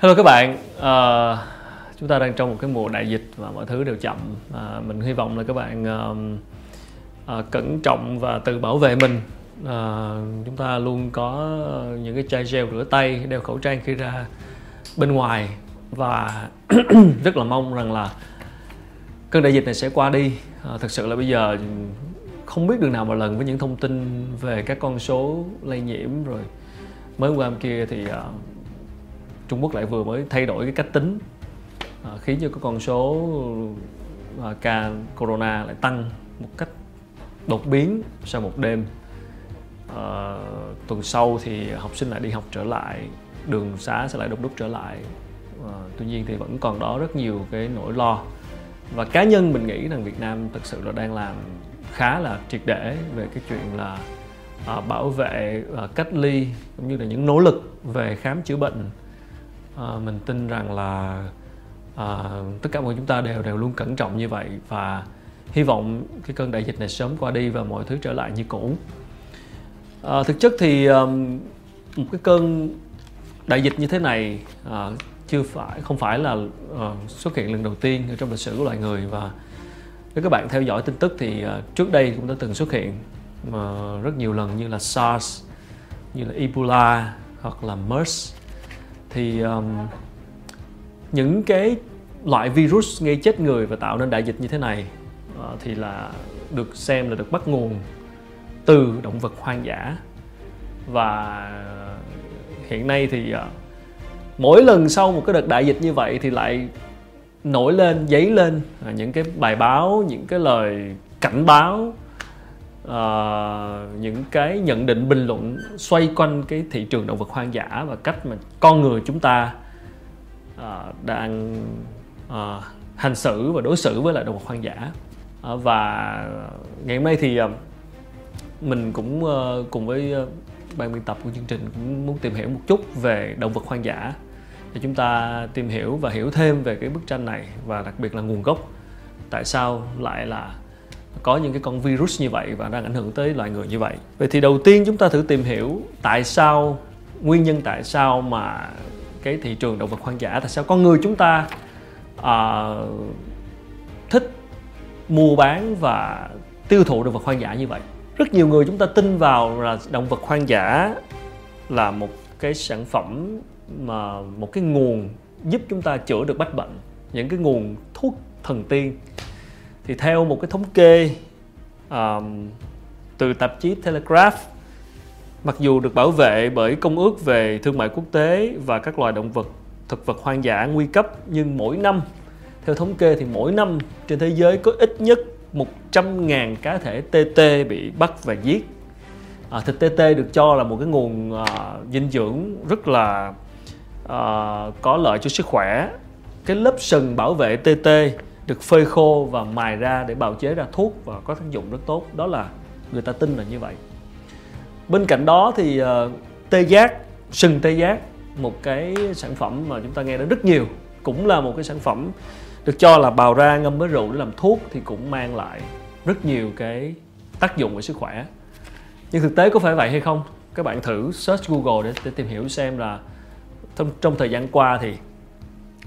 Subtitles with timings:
[0.00, 1.38] Hello các bạn, uh,
[2.00, 4.16] chúng ta đang trong một cái mùa đại dịch và mọi thứ đều chậm.
[4.50, 8.96] Uh, mình hy vọng là các bạn uh, uh, cẩn trọng và tự bảo vệ
[8.96, 9.20] mình.
[9.62, 11.58] Uh, chúng ta luôn có
[12.02, 14.26] những cái chai gel rửa tay, đeo khẩu trang khi ra
[14.96, 15.48] bên ngoài
[15.90, 16.48] và
[17.24, 18.10] rất là mong rằng là
[19.30, 20.32] cơn đại dịch này sẽ qua đi.
[20.74, 21.56] Uh, thực sự là bây giờ
[22.46, 25.80] không biết đường nào mà lần với những thông tin về các con số lây
[25.80, 26.40] nhiễm rồi
[27.18, 28.10] mới qua hôm kia thì uh,
[29.50, 31.18] Trung Quốc lại vừa mới thay đổi cái cách tính
[32.04, 33.28] à, khiến cho cái con số
[34.42, 36.10] à, ca corona lại tăng
[36.40, 36.68] một cách
[37.46, 38.84] đột biến sau một đêm.
[39.96, 40.36] À,
[40.86, 43.00] tuần sau thì học sinh lại đi học trở lại
[43.46, 44.96] đường xá sẽ lại đông đúc trở lại.
[45.66, 48.22] À, tuy nhiên thì vẫn còn đó rất nhiều cái nỗi lo.
[48.94, 51.34] Và cá nhân mình nghĩ rằng Việt Nam thực sự là đang làm
[51.92, 53.98] khá là triệt để về cái chuyện là
[54.66, 56.46] à, bảo vệ à, cách ly
[56.76, 58.90] cũng như là những nỗ lực về khám chữa bệnh
[59.76, 61.24] à, mình tin rằng là
[61.96, 62.30] à,
[62.62, 65.04] tất cả mọi chúng ta đều đều luôn cẩn trọng như vậy và
[65.52, 68.32] hy vọng cái cơn đại dịch này sớm qua đi và mọi thứ trở lại
[68.34, 68.76] như cũ.
[70.02, 71.38] À, thực chất thì um,
[71.96, 72.74] một cái cơn
[73.46, 74.38] đại dịch như thế này
[74.70, 74.90] à,
[75.28, 76.48] chưa phải không phải là uh,
[77.08, 79.30] xuất hiện lần đầu tiên ở trong lịch sử của loài người và
[80.14, 82.72] nếu các bạn theo dõi tin tức thì uh, trước đây cũng đã từng xuất
[82.72, 82.94] hiện
[83.48, 83.54] uh,
[84.04, 85.42] rất nhiều lần như là SARS
[86.14, 88.34] như là Ebola hoặc là MERS
[89.10, 89.64] thì um,
[91.12, 91.76] những cái
[92.24, 94.84] loại virus gây chết người và tạo nên đại dịch như thế này
[95.38, 96.10] uh, thì là
[96.54, 97.74] được xem là được bắt nguồn
[98.64, 99.96] từ động vật hoang dã.
[100.86, 101.50] Và
[102.68, 103.40] hiện nay thì uh,
[104.38, 106.68] mỗi lần sau một cái đợt đại dịch như vậy thì lại
[107.44, 111.92] nổi lên dấy lên uh, những cái bài báo những cái lời cảnh báo
[112.84, 112.92] uh,
[114.00, 117.84] những cái nhận định bình luận xoay quanh cái thị trường động vật hoang dã
[117.88, 119.54] và cách mà con người chúng ta
[120.56, 121.56] uh, đang
[122.28, 122.64] uh,
[122.96, 124.92] hành xử và đối xử với lại động vật hoang dã.
[125.52, 126.12] Uh, và
[126.84, 127.50] ngày hôm nay thì uh,
[128.60, 130.28] mình cũng uh, cùng với uh,
[130.76, 133.64] ban biên tập của chương trình cũng muốn tìm hiểu một chút về động vật
[133.66, 134.12] hoang dã
[134.74, 137.94] để chúng ta tìm hiểu và hiểu thêm về cái bức tranh này và đặc
[137.98, 138.68] biệt là nguồn gốc
[139.30, 140.54] tại sao lại là
[141.22, 143.78] có những cái con virus như vậy và đang ảnh hưởng tới loài người như
[143.78, 143.94] vậy.
[144.18, 146.78] Vậy thì đầu tiên chúng ta thử tìm hiểu tại sao
[147.22, 148.68] nguyên nhân tại sao mà
[149.22, 151.48] cái thị trường động vật hoang dã tại sao con người chúng ta
[152.18, 152.88] uh,
[154.10, 154.30] thích
[155.08, 156.28] mua bán và
[156.68, 157.80] tiêu thụ động vật hoang dã như vậy.
[158.16, 160.94] Rất nhiều người chúng ta tin vào là động vật hoang dã
[161.68, 162.08] là một
[162.38, 163.40] cái sản phẩm
[163.80, 165.08] mà một cái nguồn
[165.44, 166.78] giúp chúng ta chữa được bách bệnh
[167.12, 168.98] những cái nguồn thuốc thần tiên
[169.90, 171.10] thì theo một cái thống kê
[171.90, 172.48] um,
[173.18, 174.34] từ tạp chí Telegraph
[175.44, 178.98] mặc dù được bảo vệ bởi công ước về thương mại quốc tế và các
[178.98, 179.46] loài động vật
[179.88, 182.00] thực vật hoang dã nguy cấp nhưng mỗi năm
[182.66, 183.78] theo thống kê thì mỗi năm
[184.08, 185.18] trên thế giới có ít nhất
[185.92, 188.66] 100.000 cá thể TT bị bắt và giết.
[189.50, 193.32] À, thịt TT được cho là một cái nguồn à, dinh dưỡng rất là
[194.08, 194.20] à,
[194.82, 195.90] có lợi cho sức khỏe.
[196.46, 197.88] Cái lớp sừng bảo vệ TT
[198.50, 201.70] được phơi khô và mài ra để bào chế ra thuốc và có tác dụng
[201.70, 202.06] rất tốt.
[202.16, 202.48] Đó là
[202.92, 203.74] người ta tin là như vậy.
[204.88, 205.86] Bên cạnh đó thì uh,
[206.50, 206.94] tê giác
[207.30, 208.00] sừng tê giác
[208.36, 210.66] một cái sản phẩm mà chúng ta nghe đến rất nhiều
[211.02, 212.10] cũng là một cái sản phẩm
[212.64, 215.60] được cho là bào ra ngâm với rượu để làm thuốc thì cũng mang lại
[216.04, 216.94] rất nhiều cái
[217.40, 218.24] tác dụng về sức khỏe.
[219.12, 220.22] Nhưng thực tế có phải vậy hay không?
[220.54, 222.98] Các bạn thử search google để, để tìm hiểu xem là
[223.76, 224.94] trong, trong thời gian qua thì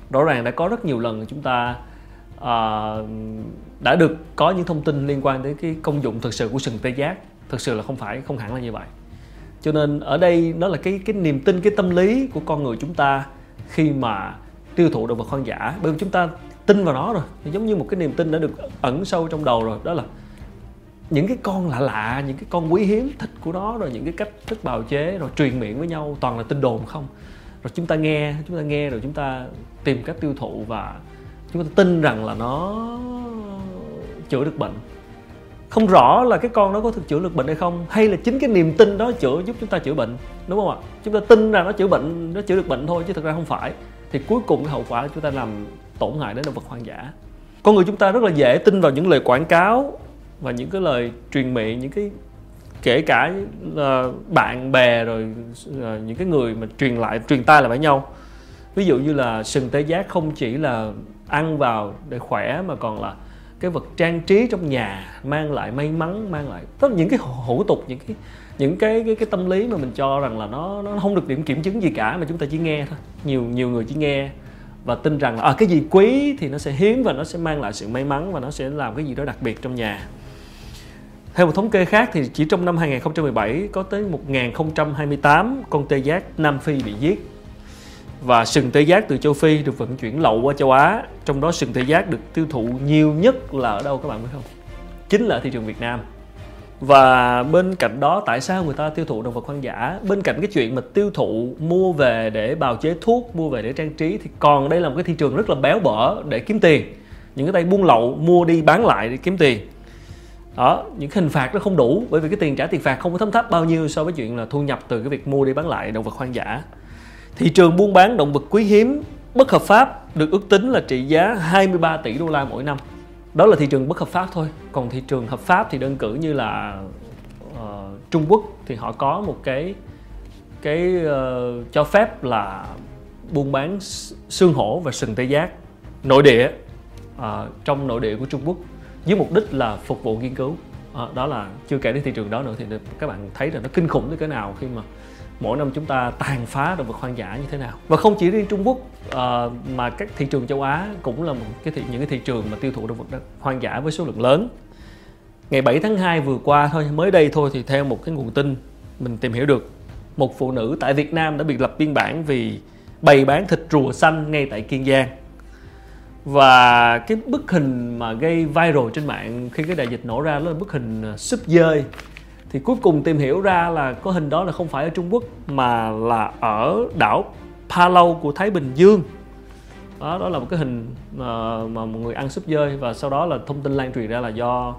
[0.09, 1.75] rõ ràng đã có rất nhiều lần chúng ta
[2.43, 3.09] uh,
[3.79, 6.59] đã được có những thông tin liên quan đến cái công dụng thực sự của
[6.59, 7.17] sừng tê giác
[7.49, 8.85] thực sự là không phải không hẳn là như vậy.
[9.61, 12.63] Cho nên ở đây nó là cái cái niềm tin cái tâm lý của con
[12.63, 13.25] người chúng ta
[13.69, 14.35] khi mà
[14.75, 15.75] tiêu thụ động vật hoang dã.
[15.83, 16.29] Bởi vì chúng ta
[16.65, 18.51] tin vào nó rồi giống như một cái niềm tin đã được
[18.81, 20.03] ẩn sâu trong đầu rồi đó là
[21.09, 24.03] những cái con lạ lạ những cái con quý hiếm thích của nó rồi những
[24.03, 27.07] cái cách thức bào chế rồi truyền miệng với nhau toàn là tin đồn không?
[27.63, 29.45] Rồi chúng ta nghe chúng ta nghe rồi chúng ta
[29.83, 30.99] tìm cách tiêu thụ và
[31.53, 32.85] chúng ta tin rằng là nó
[34.29, 34.71] chữa được bệnh.
[35.69, 38.17] Không rõ là cái con nó có thực chữa được bệnh hay không, hay là
[38.23, 40.17] chính cái niềm tin đó chữa giúp chúng ta chữa bệnh,
[40.47, 40.77] đúng không ạ?
[41.03, 43.31] Chúng ta tin rằng nó chữa bệnh, nó chữa được bệnh thôi chứ thực ra
[43.33, 43.73] không phải.
[44.11, 45.49] Thì cuối cùng cái hậu quả là chúng ta làm
[45.99, 47.11] tổn hại đến động vật hoang dã.
[47.63, 49.99] Con người chúng ta rất là dễ tin vào những lời quảng cáo
[50.41, 52.11] và những cái lời truyền miệng, những cái
[52.81, 53.33] kể cả
[53.73, 55.27] là bạn bè rồi
[55.81, 58.07] ờ, những cái người mà truyền lại, truyền tai lại với nhau.
[58.75, 60.91] Ví dụ như là sừng tê giác không chỉ là
[61.27, 63.15] ăn vào để khỏe mà còn là
[63.59, 67.19] cái vật trang trí trong nhà mang lại may mắn mang lại tất những cái
[67.19, 68.15] hủ tục những cái
[68.57, 71.27] những cái cái cái tâm lý mà mình cho rằng là nó nó không được
[71.27, 72.97] điểm kiểm chứng gì cả mà chúng ta chỉ nghe thôi.
[73.23, 74.29] Nhiều nhiều người chỉ nghe
[74.85, 77.39] và tin rằng là à, cái gì quý thì nó sẽ hiếm và nó sẽ
[77.39, 79.75] mang lại sự may mắn và nó sẽ làm cái gì đó đặc biệt trong
[79.75, 80.07] nhà.
[81.33, 85.97] Theo một thống kê khác thì chỉ trong năm 2017 có tới 1028 con tê
[85.97, 87.32] giác Nam Phi bị giết
[88.25, 91.03] và sừng tê giác từ châu Phi được vận chuyển lậu qua châu Á.
[91.25, 94.23] Trong đó sừng tê giác được tiêu thụ nhiều nhất là ở đâu các bạn
[94.23, 94.41] biết không?
[95.09, 95.99] Chính là thị trường Việt Nam.
[96.79, 99.99] Và bên cạnh đó, tại sao người ta tiêu thụ động vật hoang dã?
[100.07, 103.61] Bên cạnh cái chuyện mà tiêu thụ, mua về để bào chế thuốc, mua về
[103.61, 106.23] để trang trí, thì còn đây là một cái thị trường rất là béo bở
[106.29, 106.93] để kiếm tiền.
[107.35, 109.59] Những cái tay buôn lậu, mua đi bán lại để kiếm tiền.
[110.55, 112.99] Đó, những cái hình phạt nó không đủ, bởi vì cái tiền trả tiền phạt
[112.99, 115.27] không có thấm thấp bao nhiêu so với chuyện là thu nhập từ cái việc
[115.27, 116.61] mua đi bán lại động vật hoang dã
[117.35, 119.03] thị trường buôn bán động vật quý hiếm
[119.35, 122.77] bất hợp pháp được ước tính là trị giá 23 tỷ đô la mỗi năm.
[123.33, 124.47] Đó là thị trường bất hợp pháp thôi.
[124.71, 126.81] Còn thị trường hợp pháp thì đơn cử như là
[127.53, 127.59] uh,
[128.09, 129.75] Trung Quốc thì họ có một cái
[130.61, 132.65] cái uh, cho phép là
[133.33, 133.77] buôn bán
[134.29, 135.49] xương hổ và sừng tê giác
[136.03, 136.51] nội địa
[137.17, 137.23] uh,
[137.65, 138.57] trong nội địa của Trung Quốc
[139.05, 140.55] với mục đích là phục vụ nghiên cứu.
[141.03, 142.65] Uh, đó là chưa kể đến thị trường đó nữa thì
[142.99, 144.81] các bạn thấy là nó kinh khủng tới cỡ nào khi mà
[145.39, 147.73] mỗi năm chúng ta tàn phá động vật hoang dã như thế nào.
[147.87, 151.33] Và không chỉ riêng Trung Quốc uh, mà các thị trường châu Á cũng là
[151.33, 153.91] một cái thị, những cái thị trường mà tiêu thụ động vật hoang dã với
[153.91, 154.49] số lượng lớn.
[155.49, 158.31] Ngày 7 tháng 2 vừa qua thôi mới đây thôi thì theo một cái nguồn
[158.31, 158.55] tin
[158.99, 159.71] mình tìm hiểu được
[160.17, 162.59] một phụ nữ tại Việt Nam đã bị lập biên bản vì
[163.01, 165.07] bày bán thịt rùa xanh ngay tại Kiên Giang.
[166.25, 170.39] Và cái bức hình mà gây viral trên mạng khi cái đại dịch nổ ra
[170.39, 171.83] đó là bức hình ờ, súp dơi
[172.53, 175.13] thì cuối cùng tìm hiểu ra là có hình đó là không phải ở Trung
[175.13, 177.33] Quốc mà là ở đảo
[177.69, 179.01] Palau của Thái Bình Dương.
[179.99, 182.77] Đó đó là một cái hình mà, mà một người ăn súp dơi.
[182.77, 184.75] Và sau đó là thông tin lan truyền ra là do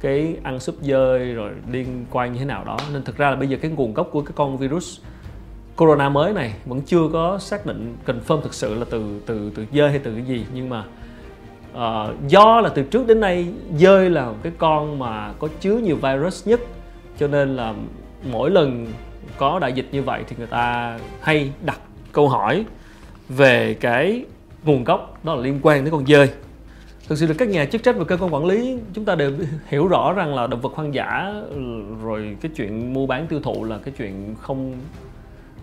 [0.00, 2.76] cái ăn súp dơi rồi liên quan như thế nào đó.
[2.92, 5.00] Nên thực ra là bây giờ cái nguồn gốc của cái con virus
[5.76, 9.66] corona mới này vẫn chưa có xác định confirm thực sự là từ từ từ
[9.72, 10.46] dơi hay từ cái gì.
[10.54, 10.84] Nhưng mà
[11.74, 15.78] uh, do là từ trước đến nay dơi là một cái con mà có chứa
[15.78, 16.60] nhiều virus nhất
[17.18, 17.74] cho nên là
[18.30, 18.86] mỗi lần
[19.36, 21.80] có đại dịch như vậy thì người ta hay đặt
[22.12, 22.64] câu hỏi
[23.28, 24.24] về cái
[24.64, 26.30] nguồn gốc đó là liên quan đến con dơi.
[27.08, 29.32] Thực sự là các nhà chức trách và cơ quan quản lý, chúng ta đều
[29.66, 31.34] hiểu rõ rằng là động vật hoang dã,
[32.02, 34.72] rồi cái chuyện mua bán tiêu thụ là cái chuyện không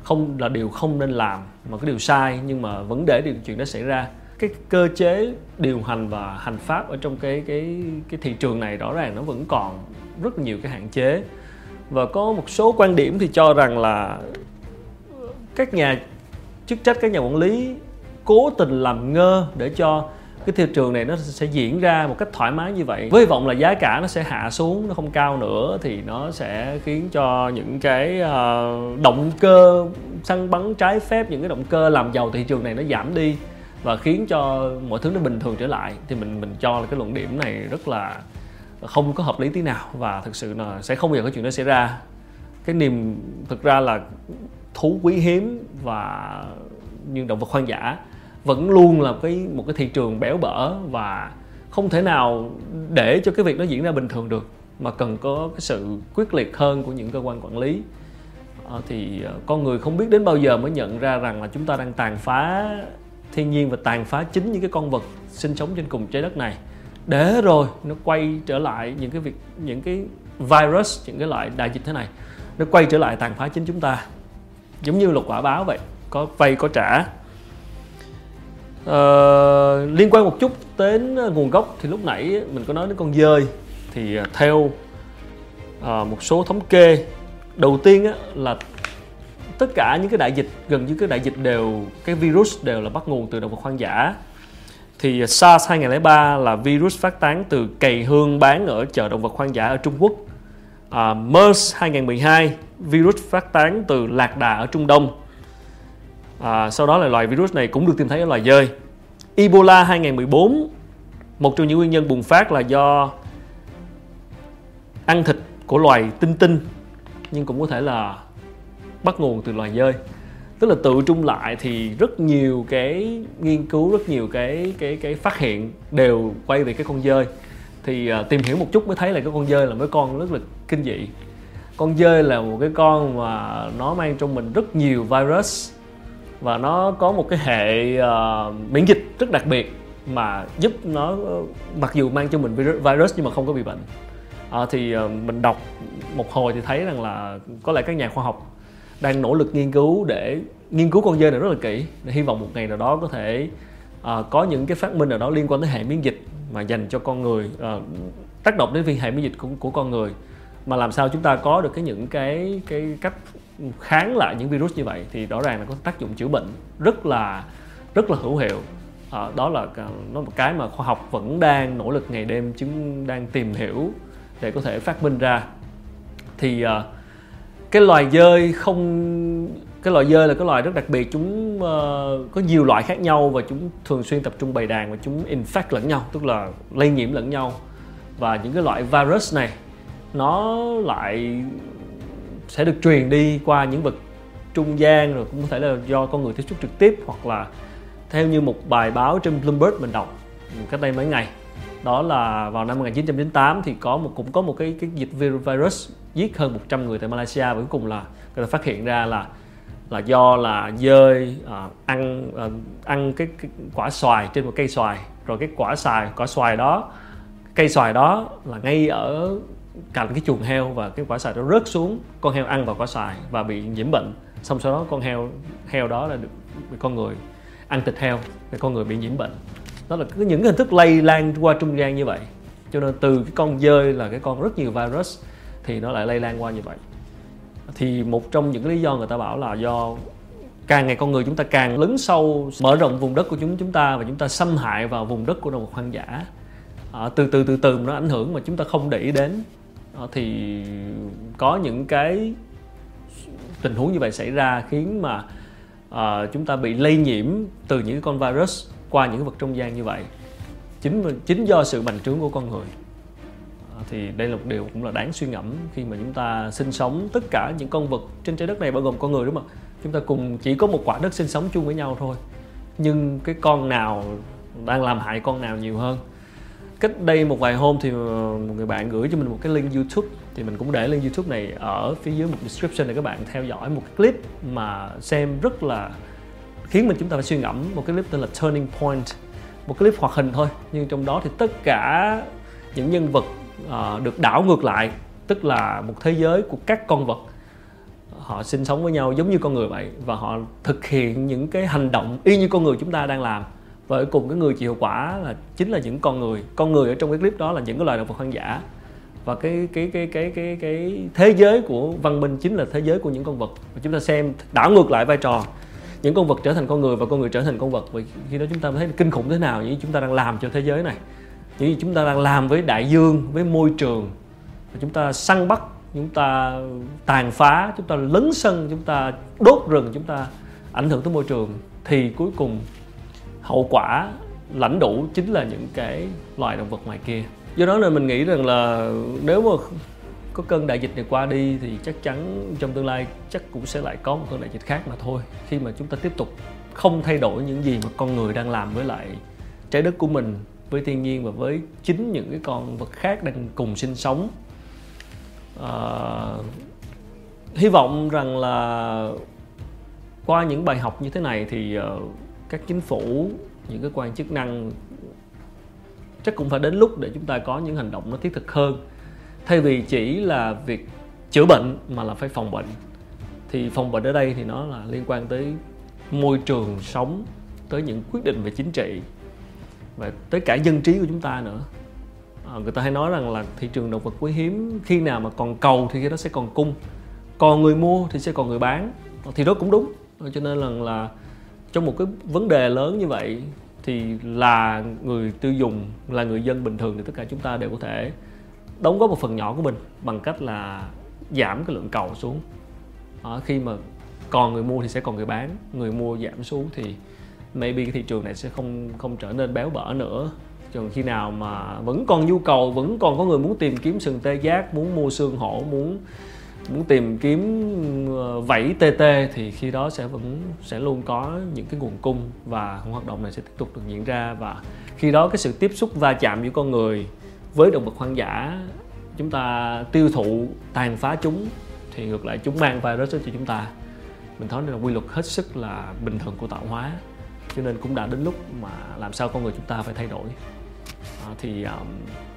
[0.04, 1.40] không là điều không nên làm,
[1.70, 4.08] mà cái điều sai, nhưng mà vấn đề điều, chuyện đó xảy ra.
[4.40, 8.60] Cái cơ chế điều hành và hành pháp ở trong cái cái cái thị trường
[8.60, 9.80] này rõ ràng nó vẫn còn
[10.24, 11.24] rất nhiều cái hạn chế
[11.92, 14.18] và có một số quan điểm thì cho rằng là
[15.56, 16.00] các nhà
[16.66, 17.76] chức trách các nhà quản lý
[18.26, 20.08] cố tình làm ngơ để cho
[20.46, 23.10] cái thị trường này nó sẽ diễn ra một cách thoải mái như vậy.
[23.12, 26.02] Với hy vọng là giá cả nó sẽ hạ xuống nó không cao nữa thì
[26.02, 29.86] nó sẽ khiến cho những cái uh, động cơ
[30.24, 33.16] săn bắn trái phép những cái động cơ làm giàu thị trường này nó giảm
[33.16, 33.36] đi
[33.84, 35.94] và khiến cho mọi thứ nó bình thường trở lại.
[36.08, 38.16] Thì mình mình cho là cái luận điểm này rất là
[38.86, 41.30] không có hợp lý tí nào và thực sự là sẽ không bao giờ có
[41.30, 41.98] chuyện đó xảy ra.
[42.66, 44.02] Cái niềm thực ra là
[44.74, 46.44] thú quý hiếm và
[47.14, 47.98] như động vật hoang dã
[48.44, 51.32] vẫn luôn là cái một cái thị trường béo bở và
[51.70, 52.52] không thể nào
[52.94, 54.48] để cho cái việc nó diễn ra bình thường được
[54.80, 57.82] mà cần có cái sự quyết liệt hơn của những cơ quan quản lý.
[58.70, 61.48] À, thì ờ, con người không biết đến bao giờ mới nhận ra rằng là
[61.48, 62.70] chúng ta đang tàn phá
[63.34, 66.22] thiên nhiên và tàn phá chính những cái con vật sinh sống trên cùng trái
[66.22, 66.58] đất này
[67.08, 70.04] để rồi nó quay trở lại những cái việc những cái
[70.40, 72.08] virus những cái loại đại dịch thế này
[72.58, 74.06] nó quay trở lại tàn phá chính chúng ta.
[74.82, 75.78] Giống như luật quả báo vậy
[76.10, 77.06] có vay có trả.
[78.86, 82.88] Ờ, liên quan một chút đến ờ, nguồn gốc thì lúc nãy mình có nói
[82.88, 83.48] đến con dơi.
[83.94, 84.72] Thì ờ, theo
[85.82, 87.06] à, một số thống kê
[87.56, 88.58] đầu tiên á, là
[89.58, 92.82] tất cả những cái đại dịch gần như cái đại dịch đều cái virus đều
[92.82, 94.16] là bắt nguồn từ động vật hoang dã
[95.02, 99.34] thì SARS 2003 là virus phát tán từ cầy hương bán ở chợ động vật
[99.36, 100.12] hoang dã ở Trung Quốc.
[100.90, 105.22] À, MERS 2012 virus phát tán từ lạc đà ở Trung Đông.
[106.40, 108.70] À, sau đó là loài virus này cũng được tìm thấy ở loài dơi.
[109.36, 110.70] Ebola 2014
[111.40, 113.12] một trong những nguyên nhân bùng phát là do
[115.06, 116.60] ăn thịt của loài tinh tinh
[117.32, 118.18] nhưng cũng có thể là
[119.04, 119.94] bắt nguồn từ loài dơi
[120.62, 124.98] tức là tự trung lại thì rất nhiều cái nghiên cứu rất nhiều cái cái
[125.02, 127.26] cái phát hiện đều quay về cái con dơi.
[127.84, 130.20] Thì uh, tìm hiểu một chút mới thấy là cái con dơi là mấy con
[130.20, 131.08] rất là kinh dị.
[131.78, 135.72] Con dơi là một cái con mà nó mang trong mình rất nhiều virus
[136.42, 139.74] và nó có một cái hệ uh, miễn dịch rất đặc biệt
[140.06, 141.18] mà giúp nó
[141.80, 143.80] mặc dù mang cho mình virus nhưng mà không có bị bệnh.
[144.52, 145.62] À, thì uh, mình đọc
[146.16, 148.52] một hồi thì thấy rằng là có lẽ các nhà khoa học
[149.02, 150.40] đang nỗ lực nghiên cứu để
[150.72, 151.86] nghiên cứu con dơi này rất là kỹ.
[152.04, 153.50] Để hy vọng một ngày nào đó có thể
[154.02, 156.22] uh, có những cái phát minh nào đó liên quan tới hệ miễn dịch
[156.54, 157.84] mà dành cho con người uh,
[158.44, 160.12] tác động đến viên hệ miễn dịch của, của con người.
[160.66, 163.14] Mà làm sao chúng ta có được cái những cái cái cách
[163.80, 166.48] kháng lại những virus như vậy thì rõ ràng là có tác dụng chữa bệnh
[166.80, 167.44] rất là
[167.96, 168.58] rất là hữu hiệu.
[169.12, 172.26] À, đó là à, nó một cái mà khoa học vẫn đang nỗ lực ngày
[172.26, 173.92] đêm chúng đang tìm hiểu
[174.42, 175.44] để có thể phát minh ra.
[176.38, 176.70] Thì uh,
[177.72, 179.48] cái loài dơi không
[179.84, 181.12] cái loài dơi là cái loài rất đặc biệt.
[181.12, 184.92] Chúng uh, có nhiều loại khác nhau và chúng thường xuyên tập trung bầy đàn
[184.92, 187.54] và chúng infect lẫn nhau tức là lây nhiễm lẫn nhau.
[188.20, 189.50] Và những cái loại virus này
[190.14, 191.42] nó lại
[192.48, 193.96] sẽ được truyền đi qua những vật
[194.54, 197.26] trung gian rồi cũng có thể là do con người tiếp xúc trực tiếp hoặc
[197.26, 197.48] là
[198.10, 200.18] theo như một bài báo trên Bloomberg mình đọc
[200.72, 201.28] cách đây mấy ngày
[201.84, 205.10] đó là vào năm 1998 thì có một cũng có một cái cái dịch
[205.46, 207.42] virus giết hơn 100 người tại Malaysia.
[207.42, 208.04] Và cuối cùng là
[208.36, 209.28] người ta phát hiện ra là
[209.90, 212.50] là do là dơi à, ăn à,
[212.86, 214.98] ăn cái, cái quả xoài trên một cây xoài.
[215.26, 216.92] Rồi cái quả xoài quả xoài đó
[217.56, 219.40] cây xoài đó là ngay ở
[219.94, 222.76] cạnh cái chuồng heo và cái quả xoài đó rớt xuống con heo ăn vào
[222.76, 224.14] quả xoài và bị nhiễm bệnh.
[224.44, 225.30] Xong sau đó con heo
[225.68, 226.30] heo đó là được
[226.80, 227.16] con người
[227.68, 228.20] ăn thịt heo
[228.52, 229.32] thì con người bị nhiễm bệnh
[229.92, 232.20] đó là những hình thức lây lan qua trung gian như vậy.
[232.72, 235.20] Cho nên từ cái con dơi là cái con rất nhiều virus
[235.64, 236.78] thì nó lại lây lan qua như vậy.
[237.76, 239.96] Thì một trong những lý do người ta bảo là do
[240.68, 243.58] càng ngày con người chúng ta càng lấn sâu mở rộng vùng đất của chúng
[243.58, 246.26] chúng ta và chúng ta xâm hại vào vùng đất của động vật hoang dã.
[246.92, 249.44] À, từ từ từ từ nó ảnh hưởng mà chúng ta không để ý đến.
[249.98, 250.64] À, thì
[251.38, 252.34] có những cái
[253.62, 255.24] tình huống như vậy xảy ra khiến mà
[255.90, 257.26] à, chúng ta bị lây nhiễm
[257.68, 260.04] từ những con virus qua những vật trung gian như vậy,
[260.82, 262.66] chính chính do sự bành trướng của con người.
[263.78, 266.52] À, thì đây là một điều cũng là đáng suy ngẫm khi mà chúng ta
[266.52, 269.26] sinh sống tất cả những con vật trên trái đất này bao gồm con người
[269.26, 269.54] đúng không ạ?
[269.84, 272.16] Chúng ta cùng chỉ có một quả đất sinh sống chung với nhau thôi.
[272.78, 274.04] Nhưng cái con nào
[274.66, 275.98] đang làm hại con nào nhiều hơn?
[276.80, 279.54] Cách đây một vài hôm thì ờ, một người bạn gửi cho mình một cái
[279.54, 282.94] link YouTube, thì mình cũng để link YouTube này ở phía dưới một description để
[282.94, 284.16] các bạn theo dõi một clip
[284.54, 285.92] mà xem rất là
[286.72, 289.06] khiến mình chúng ta phải suy ngẫm một cái clip tên là Turning Point
[289.68, 290.48] một cái clip hoạt hình thôi.
[290.72, 292.22] Nhưng trong đó thì tất cả
[292.76, 293.26] những nhân vật
[293.68, 294.90] uh, được đảo ngược lại
[295.28, 297.18] tức là một thế giới của các con vật
[298.20, 301.48] họ sinh sống với nhau giống như con người vậy và họ thực hiện những
[301.48, 303.44] cái hành động y như con người chúng ta đang làm.
[303.88, 306.44] Và cùng cái người chịu hậu quả là chính là những con người.
[306.56, 308.62] Con người ở trong cái clip đó là những cái loài động vật hoang dã.
[309.26, 312.80] Và cái cái cái cái cái cái thế giới của văn minh chính là thế
[312.80, 313.52] giới của những con vật.
[313.74, 315.44] Và chúng ta xem đảo ngược lại vai trò
[316.04, 317.94] những con vật trở thành con người và con người trở thành con vật.
[317.94, 320.38] Vì khi đó chúng ta thấy kinh khủng thế nào những chúng ta đang làm
[320.42, 320.96] cho thế giới này.
[321.60, 324.10] Những gì chúng ta đang làm với đại dương, với môi trường.
[324.82, 325.62] Chúng ta săn bắt,
[325.94, 326.60] chúng ta
[327.06, 330.28] tàn phá, chúng ta lấn sân, chúng ta đốt rừng, chúng ta
[330.72, 331.50] ảnh hưởng tới môi trường.
[331.86, 332.60] Thì cuối cùng,
[333.42, 334.10] hậu quả
[334.56, 337.24] lãnh đủ chính là những cái loài động vật ngoài kia.
[337.56, 338.92] Do đó nên mình nghĩ rằng là
[339.24, 339.64] nếu mà
[340.34, 343.66] có cơn đại dịch này qua đi thì chắc chắn trong tương lai chắc cũng
[343.66, 345.22] sẽ lại có một cơn đại dịch khác mà thôi.
[345.48, 346.34] Khi mà chúng ta tiếp tục
[346.74, 349.08] không thay đổi những gì mà con người đang làm với lại
[349.70, 350.36] trái đất của mình
[350.70, 354.30] với thiên nhiên và với chính những cái con vật khác đang cùng sinh sống
[355.62, 355.74] à,
[357.56, 359.10] hy vọng rằng là
[360.26, 361.84] qua những bài học như thế này thì uh,
[362.50, 363.32] các chính phủ
[363.70, 364.72] những cái quan chức năng
[366.24, 368.52] chắc cũng phải đến lúc để chúng ta có những hành động nó thiết thực
[368.52, 368.86] hơn
[369.46, 370.88] thay vì chỉ là việc
[371.32, 372.66] chữa bệnh mà là phải phòng bệnh
[373.52, 375.54] thì phòng bệnh ở đây thì nó là liên quan tới
[376.12, 377.26] môi trường sống
[377.70, 379.02] tới những quyết định về chính trị
[379.98, 381.60] và tới cả dân trí của chúng ta nữa.
[382.48, 385.20] À, người ta hay nói rằng là thị trường động vật quý hiếm khi nào
[385.20, 386.74] mà còn cầu thì khi đó sẽ còn cung
[387.38, 388.92] còn người mua thì sẽ còn người bán.
[389.36, 389.92] Thì đó cũng đúng.
[390.34, 391.10] Cho nên là là
[391.72, 393.42] trong một cái vấn đề lớn như vậy
[393.84, 397.58] thì là người tiêu dùng là người dân bình thường thì tất cả chúng ta
[397.58, 398.12] đều có thể
[398.82, 400.90] đóng góp một phần nhỏ của mình bằng cách là
[401.32, 402.40] giảm cái lượng cầu xuống.
[403.24, 403.72] À, khi mà
[404.30, 406.96] còn người mua thì sẽ còn người bán người mua giảm xuống thì
[407.54, 410.32] maybe cái thị trường này sẽ không không trở nên béo bở nữa.
[410.74, 414.00] Chừng khi nào mà vẫn còn nhu cầu vẫn còn có người muốn tìm kiếm
[414.00, 415.98] sừng tê giác muốn mua xương hổ muốn
[416.70, 417.42] muốn tìm kiếm
[418.16, 421.92] ờ, vẫy tê TT thì khi đó sẽ vẫn sẽ luôn có những cái nguồn
[422.02, 424.36] cung và hoạt động này sẽ tiếp tục được diễn ra.
[424.40, 424.62] Và
[424.98, 427.06] khi đó cái sự tiếp xúc va chạm giữa con người
[427.56, 428.60] với động vật hoang dã
[429.18, 431.48] chúng ta tiêu thụ tàn phá chúng
[431.96, 433.68] thì ngược lại chúng mang virus cho chúng ta.
[434.40, 436.92] Mình thấy đây là quy luật hết sức là bình thường của tạo hóa
[437.56, 440.08] cho nên cũng đã đến lúc mà làm sao con người chúng ta phải thay
[440.08, 440.26] đổi.
[441.26, 441.88] À, thì um,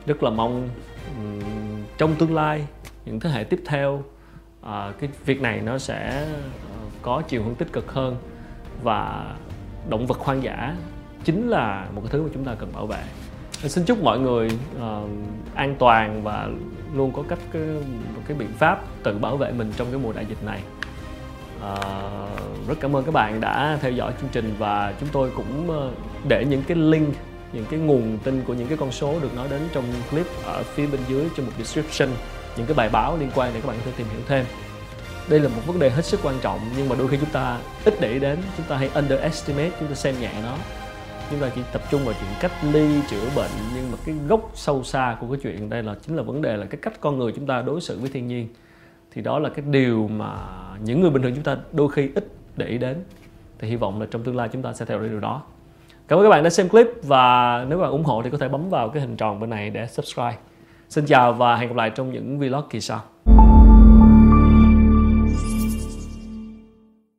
[0.06, 0.68] rất là mong
[1.16, 1.40] um,
[1.98, 2.66] trong tương lai
[3.04, 3.94] những thế hệ tiếp theo
[4.60, 4.66] uh,
[5.00, 8.16] cái việc này nó sẽ uh, có chiều hướng tích cực hơn.
[8.82, 9.34] Và
[9.88, 10.76] động vật hoang dã
[11.24, 13.04] chính là một cái thứ mà chúng ta cần bảo vệ
[13.68, 15.10] xin chúc mọi người uh,
[15.54, 16.48] an toàn và
[16.94, 17.62] luôn có cách cái,
[18.14, 20.60] một cái biện pháp tự bảo vệ mình trong cái mùa đại dịch này.
[21.58, 25.70] Uh, rất cảm ơn các bạn đã theo dõi chương trình và chúng tôi cũng
[25.70, 25.90] ờ,
[26.28, 27.14] để những cái link
[27.52, 30.62] những cái nguồn tin của những cái con số được nói đến trong clip ở
[30.62, 32.08] phía bên dưới trong một description
[32.56, 34.44] những cái bài báo liên quan để các bạn có thể tìm hiểu thêm.
[35.28, 37.58] Đây là một vấn đề hết sức quan trọng nhưng mà đôi khi chúng ta
[37.84, 40.56] ít để ý đến chúng ta hay underestimate chúng ta xem nhẹ nó
[41.30, 44.50] chúng ta chỉ tập trung vào chuyện cách ly, chữa bệnh, nhưng mà cái gốc
[44.54, 47.18] sâu xa của cái chuyện đây là chính là vấn đề là cái cách con
[47.18, 48.48] người chúng ta đối xử với thiên nhiên.
[49.10, 50.36] Thì đó là cái điều mà
[50.84, 53.04] những người bình thường chúng ta đôi khi ít để ý đến.
[53.58, 55.42] Thì hy vọng là trong tương lai chúng ta sẽ theo đuổi điều đó.
[56.08, 58.48] Cảm ơn các bạn đã xem clip và nếu bạn ủng hộ thì có thể
[58.48, 60.36] bấm vào cái hình tròn bên này để subscribe.
[60.88, 63.00] Xin chào và hẹn gặp lại trong những vlog kỳ sau.